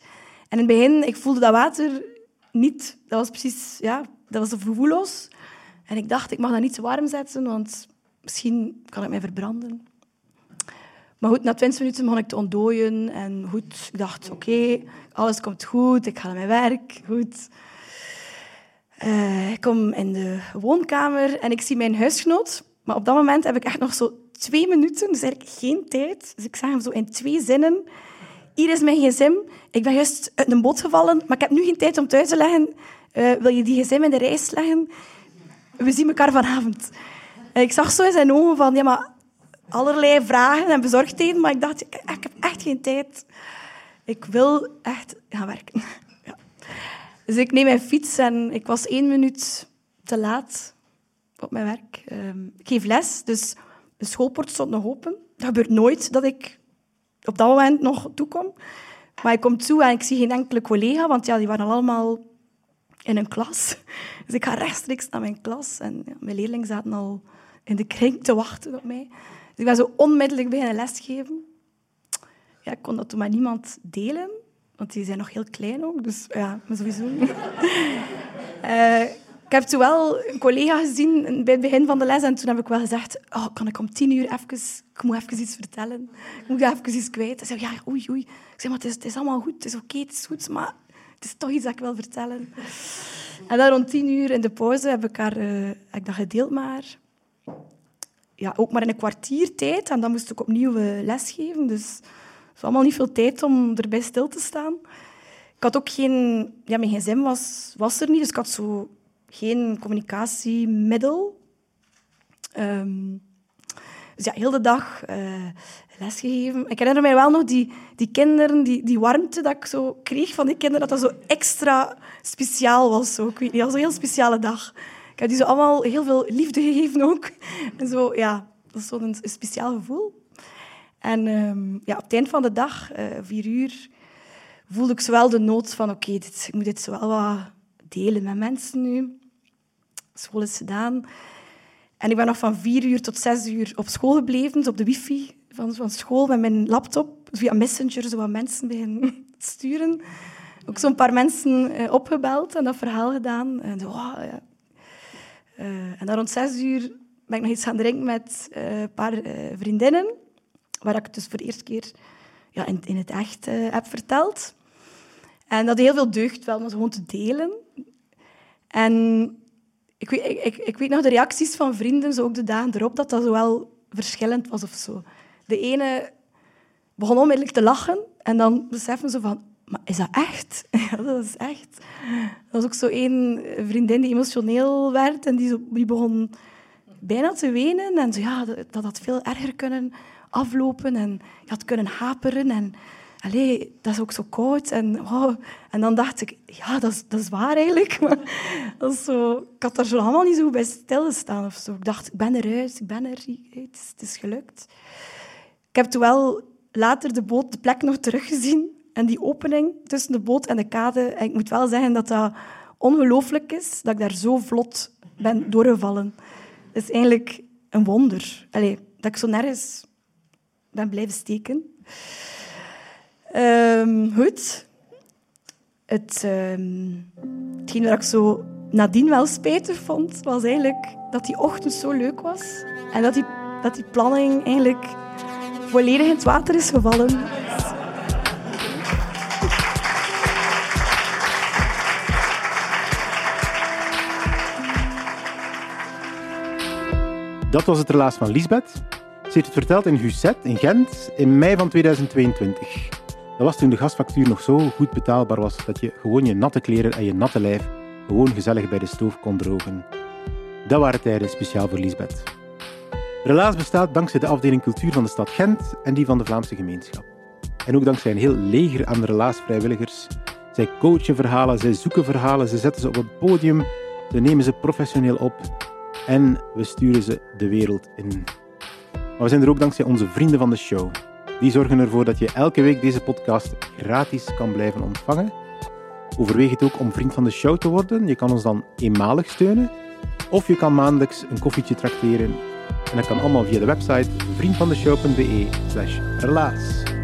En 0.49 0.59
in 0.59 0.67
het 0.67 0.67
begin, 0.67 1.07
ik 1.07 1.15
voelde 1.15 1.39
dat 1.39 1.51
water 1.51 2.03
niet. 2.51 2.97
Dat 3.07 3.19
was 3.19 3.29
precies, 3.29 3.77
ja, 3.79 4.05
dat 4.29 4.49
was 4.49 4.61
gevoelloos. 4.61 5.27
En 5.85 5.97
ik 5.97 6.09
dacht, 6.09 6.31
ik 6.31 6.39
mag 6.39 6.51
dat 6.51 6.61
niet 6.61 6.73
te 6.73 6.81
warm 6.81 7.07
zetten, 7.07 7.43
want 7.43 7.87
misschien 8.21 8.83
kan 8.89 9.03
ik 9.03 9.09
mij 9.09 9.19
verbranden. 9.19 9.87
Maar 11.17 11.29
goed, 11.29 11.43
na 11.43 11.53
20 11.53 11.79
minuten 11.79 12.03
begon 12.03 12.19
ik 12.19 12.27
te 12.27 12.35
ontdooien. 12.35 13.09
En 13.09 13.47
goed, 13.49 13.89
ik 13.91 13.97
dacht, 13.97 14.29
oké, 14.29 14.81
alles 15.11 15.41
komt 15.41 15.63
goed. 15.63 16.05
Ik 16.05 16.19
ga 16.19 16.27
naar 16.27 16.47
mijn 16.47 16.47
werk. 16.47 17.01
Goed. 17.05 17.47
Uh, 19.03 19.51
ik 19.51 19.61
kom 19.61 19.93
in 19.93 20.13
de 20.13 20.39
woonkamer 20.53 21.39
en 21.39 21.51
ik 21.51 21.61
zie 21.61 21.75
mijn 21.75 21.95
huisgenoot. 21.95 22.63
Maar 22.85 22.95
op 22.95 23.05
dat 23.05 23.15
moment 23.15 23.43
heb 23.43 23.55
ik 23.55 23.63
echt 23.63 23.79
nog 23.79 23.93
zo 23.93 24.19
twee 24.31 24.67
minuten, 24.67 25.11
dus 25.11 25.21
eigenlijk 25.21 25.51
geen 25.51 25.85
tijd. 25.89 26.33
Dus 26.35 26.45
ik 26.45 26.55
zeg 26.55 26.69
hem 26.69 26.81
zo 26.81 26.89
in 26.89 27.09
twee 27.09 27.41
zinnen. 27.41 27.83
Hier 28.53 28.69
is 28.69 28.79
mijn 28.79 28.97
gsm. 28.97 29.31
Ik 29.71 29.83
ben 29.83 29.93
juist 29.93 30.31
uit 30.35 30.51
een 30.51 30.61
boot 30.61 30.81
gevallen, 30.81 31.17
maar 31.17 31.37
ik 31.37 31.41
heb 31.41 31.49
nu 31.49 31.63
geen 31.63 31.77
tijd 31.77 31.97
om 31.97 32.05
uit 32.09 32.27
te 32.27 32.37
leggen. 32.37 32.73
Uh, 33.13 33.31
wil 33.31 33.51
je 33.51 33.63
die 33.63 33.83
gsm 33.83 34.03
in 34.03 34.09
de 34.09 34.17
reis 34.17 34.51
leggen? 34.51 34.89
We 35.77 35.91
zien 35.91 36.07
elkaar 36.07 36.31
vanavond. 36.31 36.89
Ik 37.53 37.71
zag 37.71 37.91
zo 37.91 38.03
in 38.03 38.11
zijn 38.11 38.33
ogen 38.33 38.57
van, 38.57 38.75
ja, 38.75 38.83
maar 38.83 39.11
allerlei 39.69 40.25
vragen 40.25 40.67
en 40.67 40.81
bezorgdheden, 40.81 41.41
maar 41.41 41.51
ik 41.51 41.61
dacht, 41.61 41.81
ik, 41.81 41.95
ik 41.95 42.23
heb 42.23 42.31
echt 42.39 42.61
geen 42.61 42.81
tijd. 42.81 43.25
Ik 44.03 44.25
wil 44.25 44.67
echt 44.81 45.15
gaan 45.29 45.47
werken. 45.47 45.81
Ja. 46.23 46.35
Dus 47.25 47.35
ik 47.35 47.51
neem 47.51 47.63
mijn 47.65 47.81
fiets 47.81 48.17
en 48.17 48.53
ik 48.53 48.67
was 48.67 48.87
één 48.87 49.07
minuut 49.07 49.69
te 50.03 50.17
laat 50.17 50.74
op 51.39 51.51
mijn 51.51 51.65
werk. 51.65 52.03
Ehm, 52.05 52.45
ik 52.57 52.67
geef 52.67 52.83
les, 52.83 53.23
dus 53.23 53.55
de 53.97 54.05
schoolpoort 54.05 54.49
stond 54.49 54.69
nog 54.69 54.85
open. 54.85 55.15
Dat 55.37 55.45
gebeurt 55.47 55.69
nooit 55.69 56.11
dat 56.11 56.23
ik 56.23 56.59
op 57.23 57.37
dat 57.37 57.47
moment 57.47 57.81
nog 57.81 58.09
toekom. 58.15 58.53
Maar 59.23 59.33
ik 59.33 59.41
kom 59.41 59.57
toe 59.57 59.83
en 59.83 59.91
ik 59.91 60.03
zie 60.03 60.17
geen 60.17 60.31
enkele 60.31 60.61
collega, 60.61 61.07
want 61.07 61.25
ja, 61.25 61.37
die 61.37 61.47
waren 61.47 61.65
allemaal 61.65 62.19
in 63.03 63.17
een 63.17 63.27
klas. 63.27 63.77
Dus 64.25 64.35
ik 64.35 64.45
ga 64.45 64.53
rechtstreeks 64.53 65.09
naar 65.09 65.21
mijn 65.21 65.41
klas 65.41 65.79
en 65.79 66.03
mijn 66.19 66.35
leerlingen 66.35 66.67
zaten 66.67 66.93
al 66.93 67.21
in 67.63 67.75
de 67.75 67.83
kring 67.83 68.23
te 68.23 68.35
wachten 68.35 68.75
op 68.75 68.83
mij. 68.83 69.07
Dus 69.09 69.55
ik 69.55 69.65
ben 69.65 69.75
zo 69.75 69.93
onmiddellijk 69.95 70.49
beginnen 70.49 70.75
lesgeven. 70.75 71.45
Ja, 72.61 72.71
ik 72.71 72.81
kon 72.81 72.95
dat 72.95 73.09
toen 73.09 73.19
met 73.19 73.31
niemand 73.31 73.77
delen, 73.81 74.29
want 74.75 74.93
die 74.93 75.05
zijn 75.05 75.17
nog 75.17 75.33
heel 75.33 75.45
klein 75.51 75.85
ook. 75.85 76.03
Dus 76.03 76.25
ja, 76.27 76.59
maar 76.67 76.77
sowieso 76.77 77.05
uh, 78.63 79.03
ik 79.45 79.51
heb 79.51 79.63
toen 79.63 79.79
wel 79.79 80.25
een 80.25 80.39
collega 80.39 80.79
gezien 80.79 81.43
bij 81.43 81.53
het 81.53 81.61
begin 81.61 81.85
van 81.85 81.99
de 81.99 82.05
les 82.05 82.23
en 82.23 82.35
toen 82.35 82.47
heb 82.47 82.59
ik 82.59 82.67
wel 82.67 82.79
gezegd, 82.79 83.19
oh, 83.29 83.47
kan 83.53 83.67
ik 83.67 83.79
om 83.79 83.93
tien 83.93 84.11
uur 84.11 84.23
even, 84.23 84.59
ik 84.93 85.03
moet 85.03 85.15
even 85.15 85.39
iets 85.39 85.55
vertellen. 85.55 86.09
Ik 86.41 86.47
moet 86.47 86.61
even 86.61 86.95
iets 86.95 87.09
kwijt. 87.09 87.39
Hij 87.39 87.47
zei, 87.47 87.59
ja, 87.59 87.71
oei, 87.87 88.05
oei. 88.09 88.21
Ik 88.21 88.61
zei, 88.61 88.73
maar 88.73 88.81
het 88.81 88.85
is, 88.85 88.93
het 88.93 89.05
is 89.05 89.15
allemaal 89.15 89.39
goed, 89.39 89.53
het 89.53 89.65
is 89.65 89.75
oké, 89.75 89.97
het 89.97 90.11
is 90.11 90.25
goed, 90.25 90.49
maar 90.49 90.73
het 91.15 91.25
is 91.25 91.33
toch 91.37 91.49
iets 91.49 91.63
dat 91.63 91.73
ik 91.73 91.79
wil 91.79 91.95
vertellen. 91.95 92.53
En 93.47 93.57
dan 93.57 93.69
rond 93.69 93.89
tien 93.89 94.09
uur 94.09 94.31
in 94.31 94.41
de 94.41 94.49
pauze 94.49 94.89
heb 94.89 95.05
ik, 95.05 95.17
haar, 95.17 95.37
uh, 95.37 95.69
ik 95.69 96.05
dat 96.05 96.15
gedeeld 96.15 96.49
maar 96.49 96.97
ja, 98.35 98.53
ook 98.55 98.71
maar 98.71 98.81
in 98.81 98.89
een 98.89 98.95
kwartier 98.95 99.55
tijd. 99.55 99.89
En 99.89 99.99
dan 99.99 100.11
moest 100.11 100.31
ik 100.31 100.39
opnieuw 100.39 100.77
uh, 100.77 101.03
lesgeven. 101.03 101.67
Dus 101.67 101.81
het 101.81 102.53
was 102.53 102.63
allemaal 102.63 102.81
niet 102.81 102.93
veel 102.93 103.11
tijd 103.11 103.43
om 103.43 103.75
erbij 103.75 104.01
stil 104.01 104.27
te 104.27 104.39
staan. 104.39 104.73
Ik 105.55 105.63
had 105.63 105.77
ook 105.77 105.89
geen... 105.89 106.53
Ja, 106.65 106.77
mijn 106.77 106.91
gsm 106.91 107.19
was, 107.19 107.73
was 107.77 108.01
er 108.01 108.09
niet, 108.09 108.19
dus 108.19 108.29
ik 108.29 108.35
had 108.35 108.49
zo 108.49 108.89
geen 109.35 109.79
communicatiemiddel. 109.79 111.41
Um, 112.59 113.21
dus 114.15 114.25
ja, 114.25 114.31
heel 114.31 114.51
de 114.51 114.61
dag 114.61 115.09
uh, 115.09 115.45
lesgegeven. 115.99 116.69
Ik 116.69 116.79
herinner 116.79 117.01
mij 117.01 117.13
wel 117.13 117.29
nog 117.29 117.43
die, 117.43 117.71
die 117.95 118.11
kinderen, 118.11 118.63
die, 118.63 118.83
die 118.83 118.99
warmte 118.99 119.41
dat 119.41 119.55
ik 119.55 119.65
zo 119.65 119.99
kreeg 120.03 120.33
van 120.33 120.45
die 120.45 120.57
kinderen, 120.57 120.87
dat 120.87 120.99
dat 120.99 121.11
zo 121.11 121.17
extra 121.27 121.97
speciaal 122.21 122.89
was. 122.89 123.13
Zo. 123.13 123.27
Ik 123.27 123.39
weet 123.39 123.51
niet, 123.51 123.61
dat 123.61 123.71
was 123.71 123.73
een 123.73 123.87
heel 123.87 123.97
speciale 123.97 124.39
dag. 124.39 124.73
Ik 125.11 125.19
heb 125.19 125.29
die 125.29 125.37
zo 125.37 125.43
allemaal 125.43 125.81
heel 125.81 126.03
veel 126.03 126.25
liefde 126.27 126.61
gegeven 126.61 127.01
ook. 127.01 127.31
En 127.77 127.87
zo, 127.87 128.15
ja, 128.15 128.47
dat 128.71 128.81
is 128.81 128.87
zo'n 128.87 129.03
een 129.03 129.15
speciaal 129.21 129.75
gevoel. 129.75 130.23
En 130.99 131.27
um, 131.27 131.81
ja, 131.85 131.95
op 131.95 132.03
het 132.03 132.13
eind 132.13 132.29
van 132.29 132.41
de 132.41 132.51
dag, 132.51 132.97
uh, 132.97 133.05
vier 133.21 133.45
uur, 133.45 133.89
voelde 134.69 134.91
ik 134.91 134.99
zowel 134.99 135.29
de 135.29 135.39
nood 135.39 135.73
van 135.73 135.89
oké, 135.89 136.11
ik 136.11 136.49
moet 136.51 136.65
dit 136.65 136.85
wel 136.85 137.07
wat 137.07 137.51
delen 137.89 138.23
met 138.23 138.37
mensen 138.37 138.81
nu. 138.81 139.17
School 140.17 140.41
is 140.41 140.57
gedaan. 140.57 141.05
En 141.97 142.09
ik 142.09 142.15
ben 142.15 142.25
nog 142.25 142.37
van 142.37 142.55
vier 142.55 142.85
uur 142.85 143.01
tot 143.01 143.17
zes 143.17 143.47
uur 143.47 143.73
op 143.75 143.87
school 143.87 144.13
gebleven, 144.13 144.67
op 144.67 144.77
de 144.77 144.83
wifi 144.83 145.35
van, 145.49 145.73
van 145.73 145.89
school, 145.89 146.27
met 146.27 146.39
mijn 146.39 146.67
laptop, 146.67 147.29
via 147.31 147.53
Messenger, 147.53 148.03
zo 148.09 148.17
wat 148.17 148.29
mensen 148.29 148.67
beginnen 148.67 149.25
sturen. 149.37 150.01
Ook 150.65 150.77
zo'n 150.77 150.95
paar 150.95 151.13
mensen 151.13 151.71
uh, 151.71 151.93
opgebeld 151.93 152.55
en 152.55 152.63
dat 152.63 152.75
verhaal 152.75 153.11
gedaan. 153.11 153.61
En 153.61 153.79
uh, 153.81 154.31
en 155.99 156.05
dan 156.05 156.15
rond 156.15 156.29
zes 156.29 156.61
uur 156.61 156.91
ben 157.27 157.37
ik 157.37 157.43
nog 157.43 157.51
iets 157.51 157.63
gaan 157.63 157.77
drinken 157.77 158.05
met 158.05 158.49
uh, 158.57 158.81
een 158.81 158.93
paar 158.93 159.13
vriendinnen, 159.57 160.13
waar 160.79 160.95
ik 160.95 161.05
het 161.05 161.13
dus 161.13 161.27
voor 161.27 161.37
de 161.37 161.43
eerste 161.43 161.63
keer 161.63 161.91
ja, 162.51 162.65
in, 162.65 162.81
in 162.85 162.97
het 162.97 163.09
echt 163.09 163.45
heb 163.49 163.87
verteld. 163.87 164.55
En 165.47 165.65
dat 165.65 165.77
heel 165.77 165.93
veel 165.93 166.11
deugd 166.11 166.45
wel 166.45 166.59
om 166.59 166.69
gewoon 166.69 166.89
te 166.89 167.03
delen. 167.05 167.51
En 168.67 169.37
ik 170.05 170.21
weet, 170.21 170.67
ik, 170.67 170.77
weet 170.77 170.89
nog 170.89 171.01
de 171.01 171.09
reacties 171.09 171.55
van 171.55 171.75
vrienden, 171.75 172.13
zo 172.13 172.23
ook 172.23 172.33
de 172.33 172.43
dagen 172.43 172.75
erop, 172.75 172.95
dat 172.95 173.09
dat 173.09 173.23
zo 173.23 173.31
wel 173.31 173.77
verschillend 173.89 174.47
was 174.47 174.63
of 174.63 174.73
zo. 174.73 175.03
De 175.45 175.59
ene 175.59 176.09
begon 176.95 177.17
onmiddellijk 177.17 177.55
te 177.55 177.63
lachen 177.63 177.99
en 178.17 178.37
dan 178.37 178.67
beseffen 178.69 179.09
ze 179.09 179.21
van, 179.21 179.43
maar 179.65 179.79
is 179.83 179.97
dat 179.97 180.07
echt? 180.11 180.67
Dat 181.05 181.23
is 181.23 181.37
echt. 181.37 181.77
Er 182.09 182.51
was 182.51 182.63
ook 182.63 182.73
zo 182.73 182.87
één 182.87 183.41
vriendin 183.67 184.01
die 184.01 184.11
emotioneel 184.11 184.91
werd 184.91 185.25
en 185.25 185.35
die, 185.35 185.47
zo, 185.47 185.59
die 185.69 185.85
begon 185.85 186.31
bijna 186.99 187.31
te 187.31 187.51
wenen. 187.51 187.97
En 187.97 188.13
zo, 188.13 188.19
ja, 188.19 188.45
dat, 188.45 188.57
dat 188.71 188.83
had 188.83 188.99
veel 188.99 189.21
erger 189.21 189.55
kunnen 189.55 189.93
aflopen 190.29 190.95
en 190.95 191.11
je 191.43 191.49
had 191.49 191.65
kunnen 191.65 191.85
haperen. 191.85 192.51
En 192.51 192.73
allee, 193.25 193.77
dat 193.81 193.93
is 193.93 193.99
ook 193.99 194.11
zo 194.11 194.23
koud. 194.23 194.71
En, 194.71 195.05
en 195.69 195.81
dan 195.81 195.95
dacht 195.95 196.21
ik, 196.21 196.37
ja, 196.45 196.79
dat 196.79 196.91
is, 196.91 197.07
dat 197.07 197.19
is 197.19 197.29
waar 197.29 197.55
eigenlijk. 197.55 197.99
Maar 198.01 198.17
dat 198.77 198.93
is 198.93 199.03
zo, 199.03 199.37
ik 199.37 199.63
had 199.63 199.75
daar 199.75 199.85
zo 199.85 199.97
allemaal 199.97 200.23
niet 200.23 200.37
zo 200.37 200.49
bij 200.49 200.63
stilgestaan 200.63 201.45
of 201.45 201.55
zo. 201.55 201.73
Ik 201.73 201.85
dacht, 201.85 202.07
ik 202.07 202.13
ben 202.13 202.35
eruit, 202.35 202.79
ik 202.79 202.87
ben 202.87 203.05
er, 203.05 203.23
het 203.49 203.93
het 203.95 204.01
is 204.01 204.17
gelukt. 204.17 204.65
Ik 205.69 205.75
heb 205.75 205.85
toen 205.85 206.01
wel 206.01 206.41
later 206.71 207.13
de 207.13 207.21
boot, 207.21 207.51
de 207.51 207.57
plek 207.57 207.81
nog 207.81 207.97
teruggezien. 207.97 208.73
En 208.93 209.05
die 209.05 209.21
opening 209.21 209.71
tussen 209.83 210.11
de 210.11 210.19
boot 210.19 210.45
en 210.45 210.55
de 210.55 210.67
kade, 210.67 211.01
en 211.01 211.25
ik 211.25 211.33
moet 211.33 211.49
wel 211.49 211.67
zeggen 211.67 211.93
dat 211.93 212.07
dat 212.07 212.33
ongelooflijk 212.77 213.51
is, 213.51 213.81
dat 213.81 213.93
ik 213.93 213.99
daar 213.99 214.13
zo 214.13 214.37
vlot 214.37 214.91
ben 215.17 215.49
doorgevallen. 215.49 216.13
Dat 216.71 216.83
is 216.83 216.91
eigenlijk 216.91 217.41
een 217.69 217.83
wonder. 217.83 218.47
Allee, 218.51 218.79
dat 218.97 219.05
ik 219.05 219.17
zo 219.17 219.27
nergens 219.27 219.85
ben 220.71 220.89
blijven 220.89 221.13
steken. 221.13 221.75
Um, 223.37 224.13
goed. 224.15 224.65
Het, 225.85 226.23
um, 226.25 227.11
hetgeen 227.59 227.83
wat 227.83 227.93
ik 227.93 228.01
zo 228.01 228.43
nadien 228.71 229.09
wel 229.09 229.25
spijtig 229.25 229.77
vond, 229.77 230.19
was 230.23 230.43
eigenlijk 230.43 230.95
dat 231.11 231.25
die 231.25 231.39
ochtend 231.39 231.73
zo 231.73 231.91
leuk 231.91 232.21
was. 232.21 232.63
En 232.93 233.01
dat 233.01 233.13
die, 233.13 233.25
dat 233.61 233.75
die 233.75 233.83
planning 233.83 234.45
eigenlijk 234.45 234.85
volledig 235.59 236.05
in 236.05 236.13
het 236.13 236.23
water 236.23 236.55
is 236.55 236.69
gevallen. 236.69 237.07
Dat 247.49 247.63
was 247.63 247.77
het 247.77 247.89
relaas 247.89 248.15
van 248.15 248.31
Lisbeth. 248.31 248.71
Ze 249.23 249.31
heeft 249.33 249.45
het 249.45 249.53
verteld 249.53 249.85
in 249.85 249.97
Gusset 249.97 250.37
in 250.43 250.57
Gent 250.57 251.09
in 251.15 251.37
mei 251.37 251.55
van 251.55 251.69
2022. 251.69 253.03
Dat 253.37 253.47
was 253.47 253.57
toen 253.57 253.69
de 253.69 253.77
gasfactuur 253.77 254.27
nog 254.27 254.41
zo 254.41 254.57
goed 254.59 254.89
betaalbaar 254.89 255.41
was 255.41 255.65
dat 255.65 255.79
je 255.79 255.93
gewoon 256.01 256.25
je 256.25 256.35
natte 256.35 256.59
kleren 256.59 256.91
en 256.91 257.03
je 257.03 257.13
natte 257.13 257.39
lijf 257.39 257.69
gewoon 258.07 258.27
gezellig 258.27 258.69
bij 258.69 258.79
de 258.79 258.85
stoof 258.85 259.19
kon 259.19 259.37
drogen. 259.37 259.85
Dat 260.67 260.79
waren 260.79 261.01
tijden 261.01 261.29
speciaal 261.29 261.67
voor 261.67 261.79
Lisbeth. 261.79 262.23
Relaas 263.23 263.55
bestaat 263.55 263.93
dankzij 263.93 264.19
de 264.19 264.27
afdeling 264.27 264.61
cultuur 264.61 264.91
van 264.91 265.03
de 265.03 265.09
stad 265.09 265.29
Gent 265.29 265.73
en 265.83 265.93
die 265.93 266.05
van 266.05 266.17
de 266.17 266.25
Vlaamse 266.25 266.55
gemeenschap. 266.55 267.03
En 267.65 267.75
ook 267.75 267.85
dankzij 267.85 268.11
een 268.11 268.17
heel 268.17 268.35
leger 268.35 268.85
aan 268.85 269.03
relaasvrijwilligers. 269.03 270.07
Zij 270.51 270.69
coachen 270.79 271.15
verhalen, 271.15 271.59
zij 271.59 271.73
zoeken 271.73 272.03
verhalen, 272.03 272.47
ze 272.47 272.57
zetten 272.57 272.81
ze 272.81 272.87
op 272.87 272.95
het 272.95 273.19
podium, 273.19 273.63
ze 274.11 274.19
nemen 274.19 274.43
ze 274.43 274.51
professioneel 274.51 275.15
op 275.15 275.33
en 276.07 276.37
we 276.53 276.63
sturen 276.63 277.03
ze 277.03 277.21
de 277.37 277.47
wereld 277.47 277.89
in. 277.95 278.23
Maar 278.93 279.23
we 279.23 279.29
zijn 279.29 279.41
er 279.41 279.49
ook 279.49 279.59
dankzij 279.59 279.85
onze 279.85 280.07
vrienden 280.07 280.39
van 280.39 280.49
de 280.49 280.55
show. 280.55 280.91
Die 281.39 281.51
zorgen 281.51 281.79
ervoor 281.79 282.05
dat 282.05 282.17
je 282.17 282.29
elke 282.33 282.61
week 282.61 282.81
deze 282.81 282.99
podcast 282.99 283.55
gratis 283.77 284.33
kan 284.35 284.51
blijven 284.51 284.81
ontvangen. 284.81 285.33
Overweeg 286.17 286.49
het 286.49 286.63
ook 286.63 286.79
om 286.79 286.91
vriend 286.91 287.13
van 287.13 287.23
de 287.23 287.29
show 287.29 287.57
te 287.57 287.67
worden. 287.67 288.07
Je 288.07 288.15
kan 288.15 288.31
ons 288.31 288.43
dan 288.43 288.63
eenmalig 288.75 289.29
steunen. 289.29 289.71
Of 290.29 290.47
je 290.47 290.55
kan 290.55 290.73
maandelijks 290.73 291.25
een 291.29 291.39
koffietje 291.39 291.75
trakteren. 291.75 292.35
En 292.91 292.95
dat 292.95 293.07
kan 293.07 293.19
allemaal 293.19 293.43
via 293.43 293.59
de 293.59 293.65
website 293.65 294.09
vriendvandeshow.be 294.37 295.47
slash 295.67 295.99
relaas. 296.19 296.94